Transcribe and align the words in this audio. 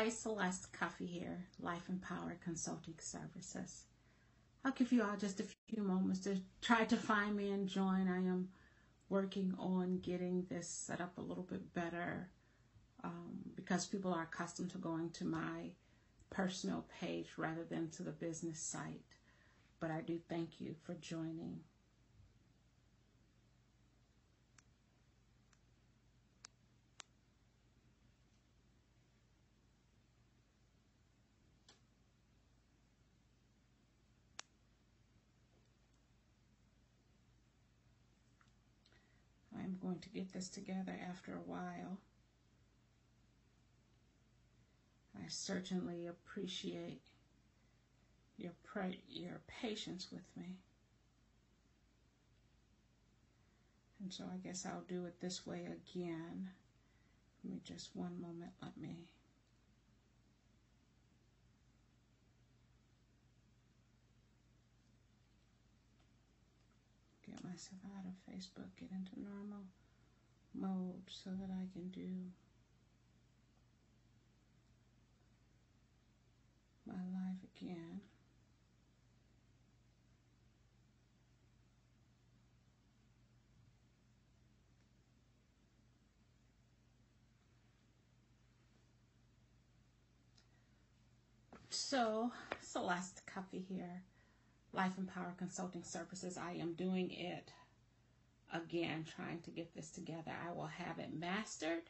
Hi, 0.00 0.08
Celeste 0.08 0.72
Cuffy 0.72 1.04
here, 1.04 1.44
Life 1.60 1.90
Empowered 1.90 2.40
Consulting 2.40 2.94
Services. 2.98 3.82
I'll 4.64 4.72
give 4.72 4.92
you 4.92 5.02
all 5.02 5.18
just 5.18 5.40
a 5.40 5.44
few 5.68 5.82
moments 5.82 6.20
to 6.20 6.38
try 6.62 6.84
to 6.86 6.96
find 6.96 7.36
me 7.36 7.50
and 7.50 7.68
join. 7.68 8.08
I 8.08 8.16
am 8.16 8.48
working 9.10 9.54
on 9.58 9.98
getting 9.98 10.46
this 10.48 10.66
set 10.66 11.02
up 11.02 11.18
a 11.18 11.20
little 11.20 11.42
bit 11.42 11.74
better 11.74 12.30
um, 13.04 13.40
because 13.54 13.84
people 13.84 14.14
are 14.14 14.22
accustomed 14.22 14.70
to 14.70 14.78
going 14.78 15.10
to 15.10 15.26
my 15.26 15.72
personal 16.30 16.86
page 16.98 17.28
rather 17.36 17.64
than 17.64 17.90
to 17.90 18.02
the 18.02 18.10
business 18.10 18.58
site. 18.58 19.04
But 19.80 19.90
I 19.90 20.00
do 20.00 20.18
thank 20.30 20.62
you 20.62 20.76
for 20.82 20.94
joining. 20.94 21.60
I'm 39.69 39.69
going 39.80 39.98
to 40.00 40.08
get 40.08 40.32
this 40.32 40.48
together 40.48 40.98
after 41.08 41.34
a 41.34 41.50
while. 41.50 41.98
I 45.16 45.28
certainly 45.28 46.06
appreciate 46.06 47.02
your 48.38 48.52
your 49.08 49.40
patience 49.48 50.08
with 50.10 50.24
me. 50.36 50.56
And 54.02 54.12
so 54.12 54.24
I 54.32 54.38
guess 54.38 54.64
I'll 54.64 54.84
do 54.88 55.04
it 55.06 55.20
this 55.20 55.46
way 55.46 55.66
again. 55.66 56.48
Let 57.44 57.52
me 57.52 57.60
just 57.64 57.90
one 57.94 58.20
moment, 58.20 58.52
let 58.62 58.76
me 58.76 59.08
get 67.26 67.44
myself 67.60 67.80
out 67.98 68.04
of 68.06 68.14
Facebook, 68.32 68.68
get 68.78 68.90
into 68.90 69.20
normal 69.20 69.64
mode 70.54 71.02
so 71.08 71.30
that 71.30 71.50
I 71.50 71.66
can 71.72 71.88
do 71.90 72.08
my 76.86 76.94
live 76.94 77.36
again. 77.56 78.00
So, 91.68 92.32
Celeste 92.62 93.22
Cuffy 93.26 93.64
here. 93.68 94.02
Life 94.72 94.98
Empowered 94.98 95.36
Consulting 95.36 95.82
Services. 95.82 96.38
I 96.38 96.52
am 96.52 96.74
doing 96.74 97.10
it 97.10 97.52
again, 98.52 99.04
trying 99.16 99.40
to 99.42 99.50
get 99.50 99.74
this 99.74 99.90
together. 99.90 100.32
I 100.46 100.52
will 100.52 100.66
have 100.66 100.98
it 100.98 101.12
mastered, 101.12 101.82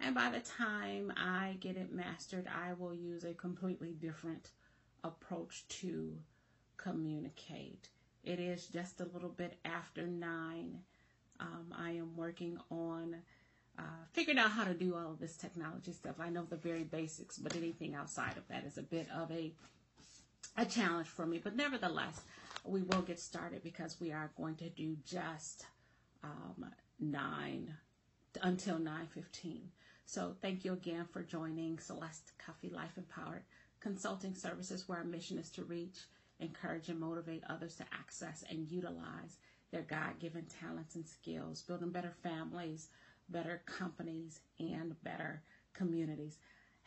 and 0.00 0.14
by 0.14 0.30
the 0.30 0.40
time 0.40 1.12
I 1.16 1.56
get 1.60 1.76
it 1.76 1.92
mastered, 1.92 2.46
I 2.48 2.74
will 2.74 2.94
use 2.94 3.24
a 3.24 3.34
completely 3.34 3.92
different 3.92 4.50
approach 5.04 5.66
to 5.68 6.16
communicate. 6.76 7.88
It 8.24 8.38
is 8.40 8.66
just 8.66 9.00
a 9.00 9.08
little 9.12 9.28
bit 9.28 9.58
after 9.64 10.06
nine. 10.06 10.78
Um, 11.40 11.72
I 11.76 11.92
am 11.92 12.16
working 12.16 12.58
on 12.70 13.16
uh, 13.78 13.82
figuring 14.12 14.38
out 14.38 14.50
how 14.50 14.64
to 14.64 14.74
do 14.74 14.94
all 14.94 15.12
of 15.12 15.20
this 15.20 15.36
technology 15.36 15.92
stuff. 15.92 16.16
I 16.20 16.30
know 16.30 16.44
the 16.44 16.56
very 16.56 16.82
basics, 16.82 17.38
but 17.38 17.54
anything 17.56 17.94
outside 17.94 18.36
of 18.36 18.46
that 18.48 18.64
is 18.64 18.76
a 18.76 18.82
bit 18.82 19.08
of 19.14 19.30
a 19.30 19.52
a 20.58 20.64
challenge 20.64 21.06
for 21.06 21.24
me. 21.24 21.40
But 21.42 21.56
nevertheless, 21.56 22.20
we 22.64 22.82
will 22.82 23.02
get 23.02 23.20
started 23.20 23.62
because 23.62 24.00
we 24.00 24.12
are 24.12 24.32
going 24.36 24.56
to 24.56 24.68
do 24.68 24.96
just 25.06 25.64
um, 26.24 26.66
9 26.98 27.74
until 28.42 28.78
9.15. 28.78 29.60
So 30.04 30.34
thank 30.42 30.64
you 30.64 30.72
again 30.72 31.06
for 31.12 31.22
joining 31.22 31.78
Celeste 31.78 32.32
Cuffy 32.38 32.70
Life 32.70 32.96
Empowered 32.96 33.44
Consulting 33.80 34.34
Services 34.34 34.88
where 34.88 34.98
our 34.98 35.04
mission 35.04 35.38
is 35.38 35.50
to 35.50 35.64
reach, 35.64 35.98
encourage, 36.40 36.88
and 36.88 36.98
motivate 36.98 37.44
others 37.48 37.76
to 37.76 37.84
access 37.92 38.42
and 38.50 38.68
utilize 38.68 39.36
their 39.70 39.82
God-given 39.82 40.46
talents 40.60 40.96
and 40.96 41.06
skills, 41.06 41.62
building 41.62 41.90
better 41.90 42.14
families, 42.22 42.88
better 43.28 43.62
companies, 43.66 44.40
and 44.58 45.00
better 45.04 45.42
communities. 45.74 46.38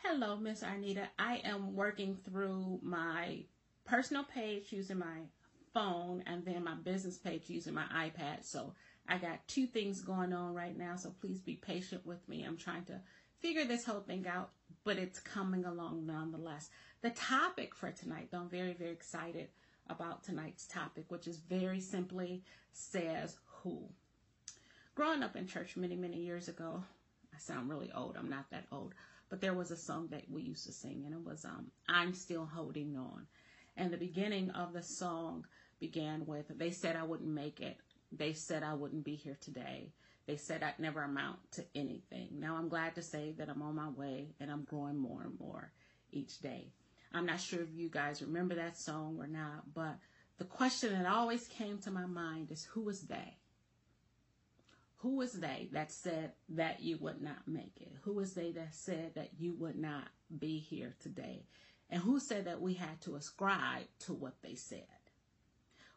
Hello, 0.04 0.36
Miss 0.36 0.62
Arnita. 0.64 1.06
I 1.20 1.42
am 1.46 1.76
working 1.76 2.18
through 2.26 2.80
my 2.82 3.44
personal 3.86 4.24
page 4.24 4.72
using 4.72 5.00
my 5.00 5.28
phone 5.74 6.24
and 6.28 6.46
then 6.46 6.64
my 6.64 6.76
business 6.76 7.18
page 7.18 7.44
using 7.48 7.74
my 7.74 7.86
iPad. 7.94 8.44
So 8.44 8.74
I 9.08 9.18
got 9.18 9.48
two 9.48 9.68
things 9.68 10.02
going 10.02 10.34
on 10.34 10.54
right 10.54 10.78
now. 10.78 10.96
So 10.96 11.14
please 11.22 11.40
be 11.40 11.56
patient 11.56 12.06
with 12.06 12.28
me. 12.28 12.44
I'm 12.44 12.58
trying 12.58 12.86
to 12.86 13.00
figure 13.40 13.66
this 13.66 13.86
whole 13.86 14.02
thing 14.02 14.28
out, 14.28 14.52
but 14.84 14.98
it's 14.98 15.20
coming 15.20 15.66
along 15.66 16.06
nonetheless. 16.06 16.70
The 17.02 17.10
topic 17.12 17.76
for 17.76 17.92
tonight, 17.92 18.30
though, 18.32 18.40
I'm 18.40 18.50
very, 18.50 18.74
very 18.74 18.92
excited 18.92 19.48
about 19.90 20.24
tonight's 20.24 20.68
topic, 20.68 21.06
which 21.10 21.28
is 21.28 21.38
very 21.38 21.80
simply 21.80 22.44
says 22.72 23.38
who. 23.46 23.90
Growing 24.94 25.24
up 25.24 25.36
in 25.36 25.48
church 25.48 25.76
many, 25.76 25.96
many 25.96 26.18
years 26.18 26.48
ago, 26.48 26.84
I 27.34 27.40
sound 27.40 27.70
really 27.70 27.92
old. 27.96 28.18
I'm 28.18 28.30
not 28.30 28.50
that 28.52 28.66
old, 28.72 28.94
but 29.30 29.42
there 29.42 29.54
was 29.54 29.72
a 29.72 29.78
song 29.78 30.10
that 30.12 30.30
we 30.30 30.42
used 30.44 30.66
to 30.68 30.72
sing, 30.72 31.04
and 31.06 31.14
it 31.14 31.26
was 31.26 31.46
um, 31.46 31.72
I'm 31.90 32.14
Still 32.14 32.46
Holding 32.46 32.96
On. 32.96 33.26
And 33.82 33.90
the 33.90 33.98
beginning 33.98 34.52
of 34.52 34.74
the 34.74 34.84
song 34.84 35.48
began 35.80 36.28
with, 36.28 36.56
They 36.56 36.70
said 36.70 36.96
I 36.96 37.02
wouldn't 37.02 37.28
make 37.28 37.60
it. 37.62 37.78
They 38.12 38.34
said 38.34 38.62
I 38.62 38.76
wouldn't 38.76 39.04
be 39.04 39.16
here 39.16 39.40
today. 39.42 39.92
They 40.28 40.38
said 40.38 40.62
I'd 40.62 40.78
never 40.78 41.02
amount 41.02 41.40
to 41.54 41.66
anything. 41.74 42.28
Now 42.34 42.58
I'm 42.58 42.70
glad 42.70 42.94
to 42.94 43.02
say 43.02 43.34
that 43.40 43.50
I'm 43.50 43.64
on 43.64 43.74
my 43.74 43.90
way 43.90 44.36
and 44.40 44.52
I'm 44.52 44.66
growing 44.66 45.00
more 45.00 45.24
and 45.24 45.34
more 45.40 45.72
each 46.12 46.42
day. 46.42 46.74
I'm 47.12 47.26
not 47.26 47.40
sure 47.40 47.64
if 47.64 47.74
you 47.74 47.90
guys 47.90 48.22
remember 48.22 48.54
that 48.54 48.78
song 48.78 49.18
or 49.20 49.26
not, 49.26 49.74
but 49.74 49.98
the 50.38 50.46
question 50.46 50.94
that 50.94 51.12
always 51.12 51.48
came 51.48 51.80
to 51.80 51.90
my 51.90 52.06
mind 52.06 52.52
is 52.52 52.64
who 52.64 52.82
was 52.82 53.02
they? 53.08 53.38
Who 54.98 55.16
was 55.16 55.34
they 55.34 55.70
that 55.72 55.92
said 55.92 56.34
that 56.50 56.82
you 56.84 57.00
would 57.00 57.20
not 57.20 57.48
make 57.48 57.78
it? 57.78 57.94
Who 58.04 58.14
was 58.14 58.36
they 58.36 58.52
that 58.52 58.76
said 58.76 59.16
that 59.16 59.32
you 59.40 59.56
would 59.56 59.76
not 59.76 60.10
be 60.38 60.60
here 60.60 60.94
today? 61.00 61.48
And 61.92 62.02
who 62.02 62.20
said 62.20 62.46
that 62.46 62.62
we 62.62 62.74
had 62.74 63.02
to 63.02 63.16
ascribe 63.16 63.86
to 64.00 64.14
what 64.14 64.42
they 64.42 64.56
said? 64.56 64.86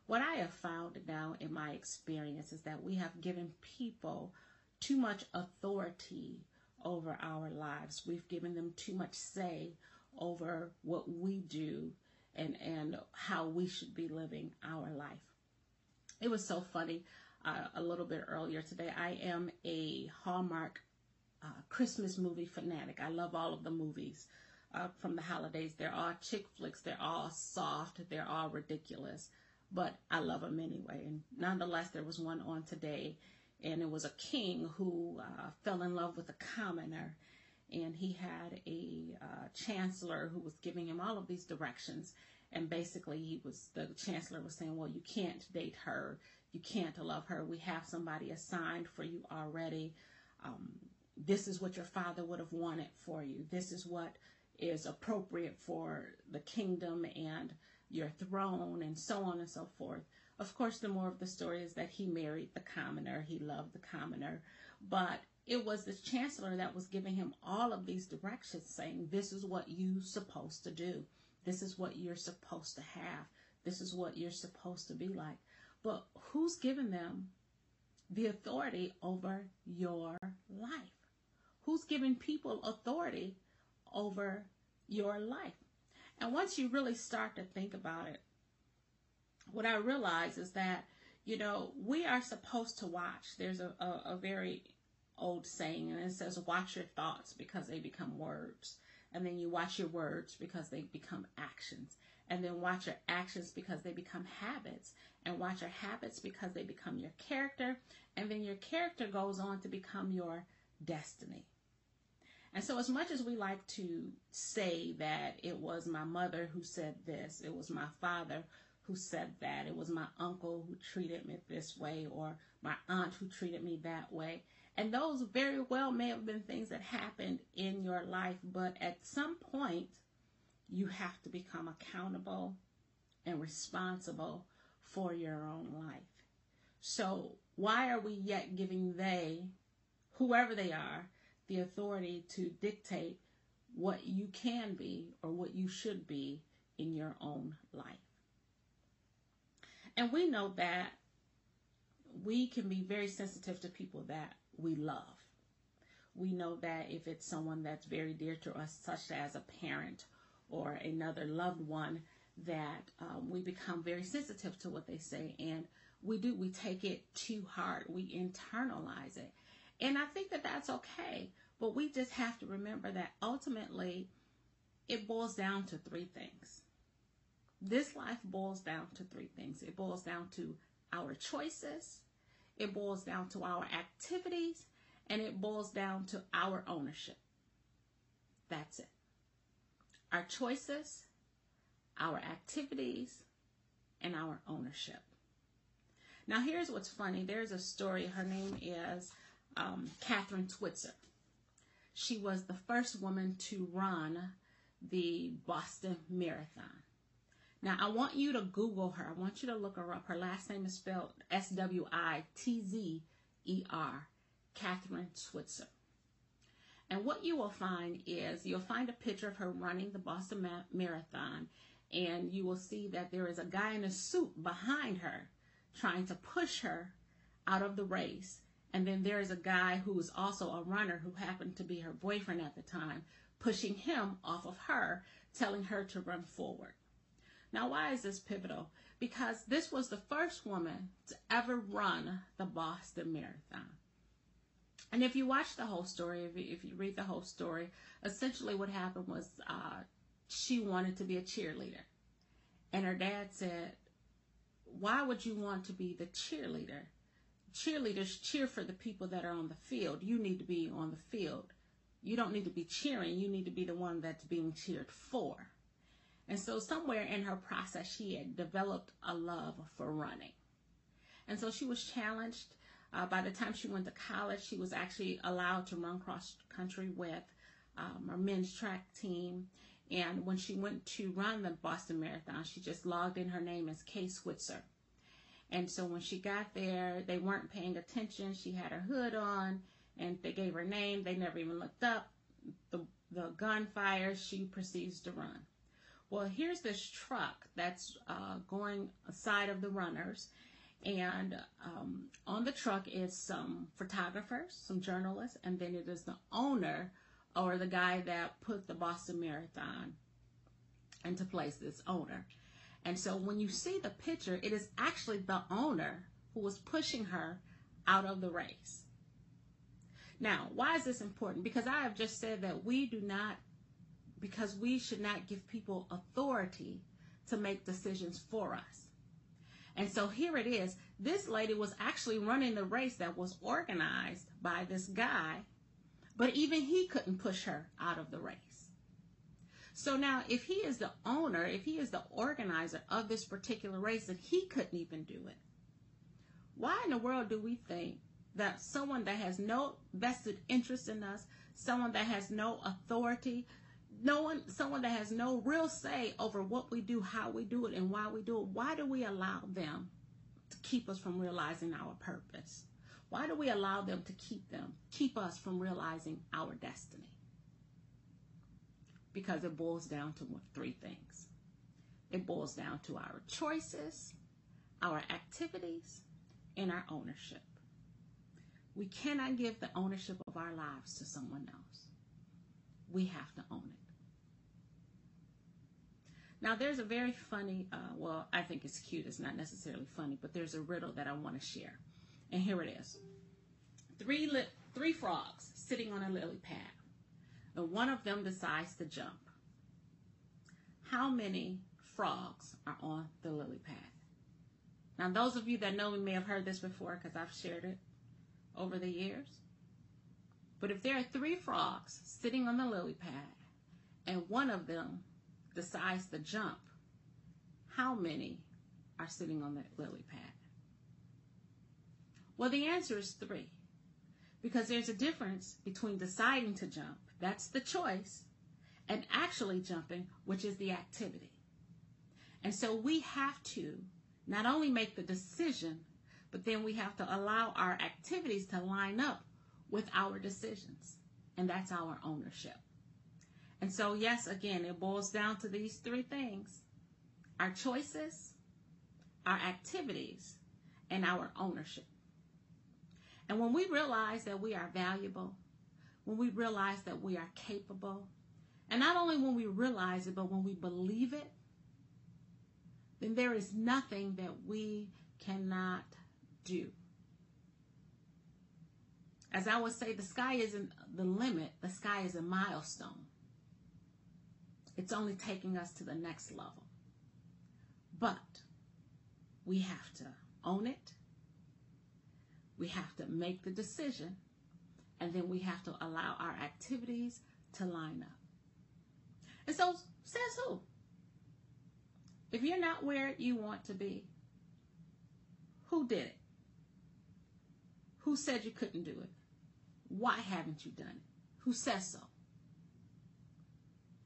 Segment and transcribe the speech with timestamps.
[0.06, 4.34] What I have found now in my experience is that we have given people
[4.80, 6.40] too much authority
[6.84, 8.02] over our lives.
[8.06, 9.74] We've given them too much say
[10.18, 11.92] over what we do
[12.36, 15.32] and, and how we should be living our life.
[16.20, 17.04] It was so funny
[17.44, 18.90] uh, a little bit earlier today.
[18.98, 20.80] I am a Hallmark
[21.42, 22.98] uh, Christmas movie fanatic.
[23.00, 24.26] I love all of the movies
[24.74, 25.74] uh, from the holidays.
[25.76, 26.80] They're all chick flicks.
[26.80, 28.00] They're all soft.
[28.10, 29.28] They're all ridiculous.
[29.72, 31.02] But I love them anyway.
[31.06, 33.16] And nonetheless, there was one on today,
[33.62, 37.16] and it was a king who uh, fell in love with a commoner.
[37.72, 42.12] And he had a uh, chancellor who was giving him all of these directions.
[42.52, 46.18] And basically, he was the chancellor was saying, "Well, you can't date her.
[46.52, 47.44] You can't love her.
[47.44, 49.92] We have somebody assigned for you already.
[50.44, 50.68] Um,
[51.16, 53.44] this is what your father would have wanted for you.
[53.50, 54.12] This is what
[54.58, 57.52] is appropriate for the kingdom and
[57.90, 60.02] your throne and so on and so forth.
[60.38, 63.72] Of course, the more of the story is that he married the commoner, he loved
[63.72, 64.42] the commoner,
[64.88, 69.32] but it was the chancellor that was giving him all of these directions saying, This
[69.32, 71.04] is what you're supposed to do,
[71.44, 73.26] this is what you're supposed to have,
[73.64, 75.38] this is what you're supposed to be like.
[75.82, 77.28] But who's giving them
[78.10, 80.16] the authority over your
[80.48, 80.94] life?
[81.64, 83.36] Who's giving people authority
[83.94, 84.44] over
[84.88, 85.52] your life.
[86.18, 88.18] And once you really start to think about it,
[89.50, 90.84] what I realize is that,
[91.24, 93.36] you know, we are supposed to watch.
[93.38, 94.62] There's a, a, a very
[95.18, 98.76] old saying, and it says, watch your thoughts because they become words.
[99.12, 101.96] And then you watch your words because they become actions.
[102.28, 104.92] And then watch your actions because they become habits.
[105.24, 107.76] And watch your habits because they become your character.
[108.16, 110.44] And then your character goes on to become your
[110.84, 111.46] destiny.
[112.54, 116.62] And so, as much as we like to say that it was my mother who
[116.62, 118.44] said this, it was my father
[118.82, 123.14] who said that, it was my uncle who treated me this way, or my aunt
[123.14, 124.42] who treated me that way.
[124.76, 129.04] And those very well may have been things that happened in your life, but at
[129.04, 129.88] some point,
[130.68, 132.54] you have to become accountable
[133.26, 134.46] and responsible
[134.82, 136.02] for your own life.
[136.80, 139.44] So, why are we yet giving they,
[140.12, 141.06] whoever they are,
[141.48, 143.18] the authority to dictate
[143.74, 146.40] what you can be or what you should be
[146.78, 147.84] in your own life.
[149.96, 150.92] And we know that
[152.24, 155.22] we can be very sensitive to people that we love.
[156.14, 160.04] We know that if it's someone that's very dear to us, such as a parent
[160.48, 162.00] or another loved one,
[162.46, 165.64] that um, we become very sensitive to what they say and
[166.02, 169.30] we do we take it too hard we internalize it
[169.80, 171.30] and I think that that's okay.
[171.60, 174.08] But we just have to remember that ultimately
[174.88, 176.62] it boils down to three things.
[177.60, 180.54] This life boils down to three things it boils down to
[180.92, 181.98] our choices,
[182.56, 184.64] it boils down to our activities,
[185.08, 187.16] and it boils down to our ownership.
[188.48, 188.88] That's it.
[190.12, 191.02] Our choices,
[191.98, 193.22] our activities,
[194.00, 195.00] and our ownership.
[196.26, 197.24] Now, here's what's funny.
[197.24, 198.06] There's a story.
[198.06, 199.10] Her name is
[199.56, 200.94] um, Kathrine Switzer.
[201.94, 204.18] She was the first woman to run
[204.90, 206.82] the Boston Marathon.
[207.62, 209.06] Now, I want you to Google her.
[209.08, 210.06] I want you to look her up.
[210.06, 213.02] Her last name is spelled S W I T Z
[213.44, 214.08] E R,
[214.54, 215.68] Kathrine Switzer.
[216.90, 220.42] And what you will find is you'll find a picture of her running the Boston
[220.42, 221.48] Ma- Marathon,
[221.92, 225.28] and you will see that there is a guy in a suit behind her
[225.78, 226.92] trying to push her
[227.46, 228.38] out of the race
[228.74, 231.78] and then there is a guy who was also a runner who happened to be
[231.78, 233.04] her boyfriend at the time,
[233.38, 235.04] pushing him off of her,
[235.38, 236.74] telling her to run forward.
[237.52, 238.70] Now, why is this pivotal?
[238.98, 243.70] Because this was the first woman to ever run the Boston Marathon.
[244.90, 247.70] And if you watch the whole story, if you, if you read the whole story,
[248.02, 249.82] essentially what happened was uh,
[250.26, 251.84] she wanted to be a cheerleader.
[252.72, 253.74] And her dad said,
[254.80, 256.86] Why would you want to be the cheerleader?
[257.54, 260.02] Cheerleaders cheer for the people that are on the field.
[260.02, 261.52] You need to be on the field.
[262.02, 263.18] You don't need to be cheering.
[263.18, 265.36] You need to be the one that's being cheered for.
[266.28, 270.32] And so, somewhere in her process, she had developed a love for running.
[271.28, 272.46] And so, she was challenged.
[272.92, 276.36] Uh, by the time she went to college, she was actually allowed to run cross
[276.54, 277.22] country with
[277.76, 279.46] um, her men's track team.
[279.90, 283.68] And when she went to run the Boston Marathon, she just logged in her name
[283.68, 284.62] as Kay Switzer.
[285.50, 288.34] And so when she got there, they weren't paying attention.
[288.34, 289.60] She had her hood on
[289.98, 291.04] and they gave her name.
[291.04, 292.08] They never even looked up.
[292.70, 292.80] The,
[293.12, 294.24] the gun fires.
[294.24, 295.38] She proceeds to run.
[296.10, 300.28] Well, here's this truck that's uh, going aside of the runners.
[300.84, 306.16] And um, on the truck is some photographers, some journalists, and then it is the
[306.32, 306.92] owner
[307.34, 309.94] or the guy that put the Boston Marathon
[311.04, 312.26] into place, this owner.
[312.84, 317.04] And so when you see the picture, it is actually the owner who was pushing
[317.06, 317.40] her
[317.86, 318.82] out of the race.
[320.20, 321.44] Now, why is this important?
[321.44, 323.36] Because I have just said that we do not,
[324.20, 326.80] because we should not give people authority
[327.28, 328.84] to make decisions for us.
[329.76, 330.76] And so here it is.
[331.00, 335.38] This lady was actually running the race that was organized by this guy,
[336.16, 338.63] but even he couldn't push her out of the race.
[339.76, 343.80] So now, if he is the owner, if he is the organizer of this particular
[343.80, 345.36] race, and he couldn't even do it,
[346.54, 347.98] why in the world do we think
[348.36, 351.26] that someone that has no vested interest in us,
[351.56, 353.48] someone that has no authority,
[354.00, 357.66] no one, someone that has no real say over what we do, how we do
[357.66, 359.88] it, and why we do it, why do we allow them
[360.50, 362.62] to keep us from realizing our purpose?
[363.08, 367.13] Why do we allow them to keep them, keep us from realizing our destiny?
[369.14, 371.28] Because it boils down to three things
[372.14, 374.14] it boils down to our choices,
[374.80, 376.00] our activities,
[376.56, 377.42] and our ownership.
[378.76, 381.86] We cannot give the ownership of our lives to someone else.
[382.92, 383.80] We have to own it.
[386.40, 389.06] Now, there's a very funny, uh, well, I think it's cute.
[389.06, 391.80] It's not necessarily funny, but there's a riddle that I want to share.
[392.30, 392.98] And here it is
[393.98, 396.58] three, li- three frogs sitting on a lily pad,
[397.56, 399.18] and one of them decides to jump.
[400.82, 401.58] How many
[401.96, 403.76] frogs are on the lily pad?
[404.98, 407.64] Now, those of you that know me may have heard this before because I've shared
[407.64, 407.78] it
[408.56, 409.26] over the years.
[410.60, 413.12] But if there are three frogs sitting on the lily pad
[414.06, 415.00] and one of them
[415.54, 416.58] decides to jump,
[417.68, 418.38] how many
[418.98, 420.20] are sitting on the lily pad?
[422.36, 423.48] Well, the answer is three.
[424.42, 428.24] Because there's a difference between deciding to jump, that's the choice,
[428.88, 431.30] and actually jumping, which is the activity.
[432.42, 433.78] And so we have to
[434.26, 435.80] not only make the decision,
[436.30, 439.22] but then we have to allow our activities to line up
[439.70, 440.96] with our decisions.
[441.36, 442.56] And that's our ownership.
[443.60, 446.60] And so, yes, again, it boils down to these three things
[447.40, 448.32] our choices,
[449.26, 450.34] our activities,
[450.90, 451.84] and our ownership.
[453.28, 455.34] And when we realize that we are valuable,
[456.04, 458.06] when we realize that we are capable,
[458.70, 461.30] and not only when we realize it, but when we believe it,
[463.00, 465.84] then there is nothing that we cannot
[466.44, 466.68] do.
[469.32, 473.06] As I would say, the sky isn't the limit, the sky is a milestone.
[474.76, 476.64] It's only taking us to the next level.
[477.98, 478.42] But
[479.44, 480.04] we have to
[480.44, 480.92] own it.
[482.58, 484.16] We have to make the decision.
[485.00, 487.20] And then we have to allow our activities
[487.54, 488.16] to line up.
[489.46, 489.74] And so,
[490.04, 490.60] says who?
[492.32, 494.04] If you're not where you want to be,
[495.66, 496.16] who did it?
[497.98, 499.10] Who said you couldn't do it?
[499.88, 501.02] Why haven't you done it?
[501.38, 502.00] Who says so?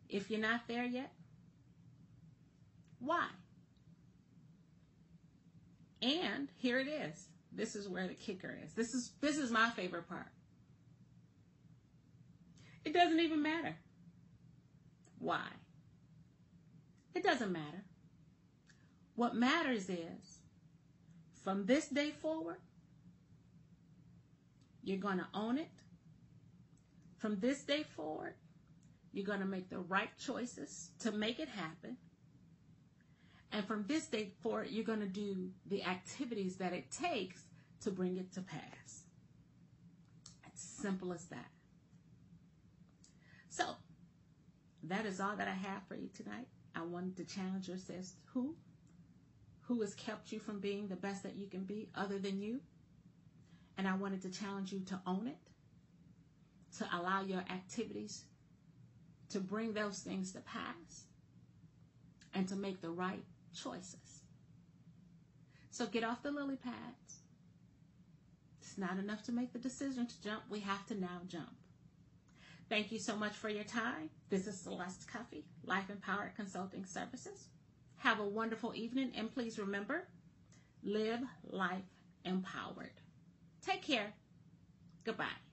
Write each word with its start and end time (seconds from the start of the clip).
If 0.08 0.30
you're 0.30 0.40
not 0.40 0.62
there 0.68 0.84
yet, 0.84 1.12
why? 2.98 3.26
And 6.00 6.48
here 6.56 6.78
it 6.78 6.88
is. 6.88 7.28
This 7.52 7.74
is 7.74 7.88
where 7.88 8.06
the 8.06 8.14
kicker 8.14 8.56
is. 8.64 8.72
This 8.74 8.88
is 8.94 9.12
this 9.20 9.36
is 9.36 9.50
my 9.50 9.70
favorite 9.70 10.08
part. 10.08 10.28
It 12.88 12.94
doesn't 12.94 13.20
even 13.20 13.42
matter. 13.42 13.76
Why? 15.18 15.44
It 17.14 17.22
doesn't 17.22 17.52
matter. 17.52 17.84
What 19.14 19.34
matters 19.34 19.90
is 19.90 20.38
from 21.44 21.66
this 21.66 21.88
day 21.88 22.12
forward, 22.12 22.62
you're 24.82 24.96
going 24.96 25.18
to 25.18 25.26
own 25.34 25.58
it. 25.58 25.68
From 27.18 27.38
this 27.40 27.62
day 27.62 27.82
forward, 27.82 28.32
you're 29.12 29.26
going 29.26 29.40
to 29.40 29.44
make 29.44 29.68
the 29.68 29.80
right 29.80 30.16
choices 30.18 30.88
to 31.00 31.12
make 31.12 31.40
it 31.40 31.48
happen. 31.50 31.98
And 33.52 33.66
from 33.66 33.84
this 33.86 34.06
day 34.06 34.32
forward, 34.42 34.68
you're 34.70 34.82
going 34.82 35.00
to 35.00 35.06
do 35.06 35.50
the 35.66 35.84
activities 35.84 36.56
that 36.56 36.72
it 36.72 36.90
takes 36.90 37.42
to 37.82 37.90
bring 37.90 38.16
it 38.16 38.32
to 38.32 38.40
pass. 38.40 39.02
It's 40.46 40.62
simple 40.62 41.12
as 41.12 41.26
that. 41.26 41.50
So, 43.58 43.64
that 44.84 45.04
is 45.04 45.18
all 45.18 45.34
that 45.34 45.48
I 45.48 45.68
have 45.68 45.82
for 45.88 45.96
you 45.96 46.08
tonight. 46.14 46.46
I 46.76 46.82
wanted 46.82 47.16
to 47.16 47.24
challenge 47.24 47.66
your 47.66 47.76
says 47.76 48.12
who? 48.32 48.54
Who 49.62 49.80
has 49.80 49.94
kept 49.94 50.30
you 50.30 50.38
from 50.38 50.60
being 50.60 50.86
the 50.86 50.94
best 50.94 51.24
that 51.24 51.34
you 51.34 51.48
can 51.48 51.64
be 51.64 51.88
other 51.96 52.20
than 52.20 52.40
you? 52.40 52.60
And 53.76 53.88
I 53.88 53.96
wanted 53.96 54.22
to 54.22 54.30
challenge 54.30 54.72
you 54.72 54.78
to 54.86 55.00
own 55.08 55.26
it, 55.26 55.38
to 56.78 56.86
allow 56.96 57.22
your 57.22 57.40
activities 57.50 58.22
to 59.30 59.40
bring 59.40 59.72
those 59.72 59.98
things 59.98 60.32
to 60.32 60.40
pass 60.40 61.06
and 62.32 62.46
to 62.48 62.54
make 62.54 62.80
the 62.80 62.90
right 62.90 63.24
choices. 63.52 64.22
So 65.72 65.86
get 65.86 66.04
off 66.04 66.22
the 66.22 66.30
lily 66.30 66.56
pads. 66.56 67.22
It's 68.60 68.78
not 68.78 68.98
enough 68.98 69.24
to 69.24 69.32
make 69.32 69.52
the 69.52 69.58
decision 69.58 70.06
to 70.06 70.22
jump. 70.22 70.44
We 70.48 70.60
have 70.60 70.86
to 70.86 70.94
now 70.94 71.22
jump. 71.26 71.50
Thank 72.68 72.92
you 72.92 72.98
so 72.98 73.16
much 73.16 73.32
for 73.32 73.48
your 73.48 73.64
time. 73.64 74.10
This 74.28 74.46
is 74.46 74.60
Celeste 74.60 75.08
Cuffy, 75.10 75.46
Life 75.64 75.88
Empowered 75.88 76.34
Consulting 76.36 76.84
Services. 76.84 77.48
Have 77.96 78.20
a 78.20 78.28
wonderful 78.28 78.74
evening 78.74 79.12
and 79.16 79.32
please 79.32 79.58
remember, 79.58 80.06
live 80.82 81.20
life 81.48 81.84
empowered. 82.24 83.00
Take 83.62 83.82
care. 83.82 84.12
Goodbye. 85.04 85.47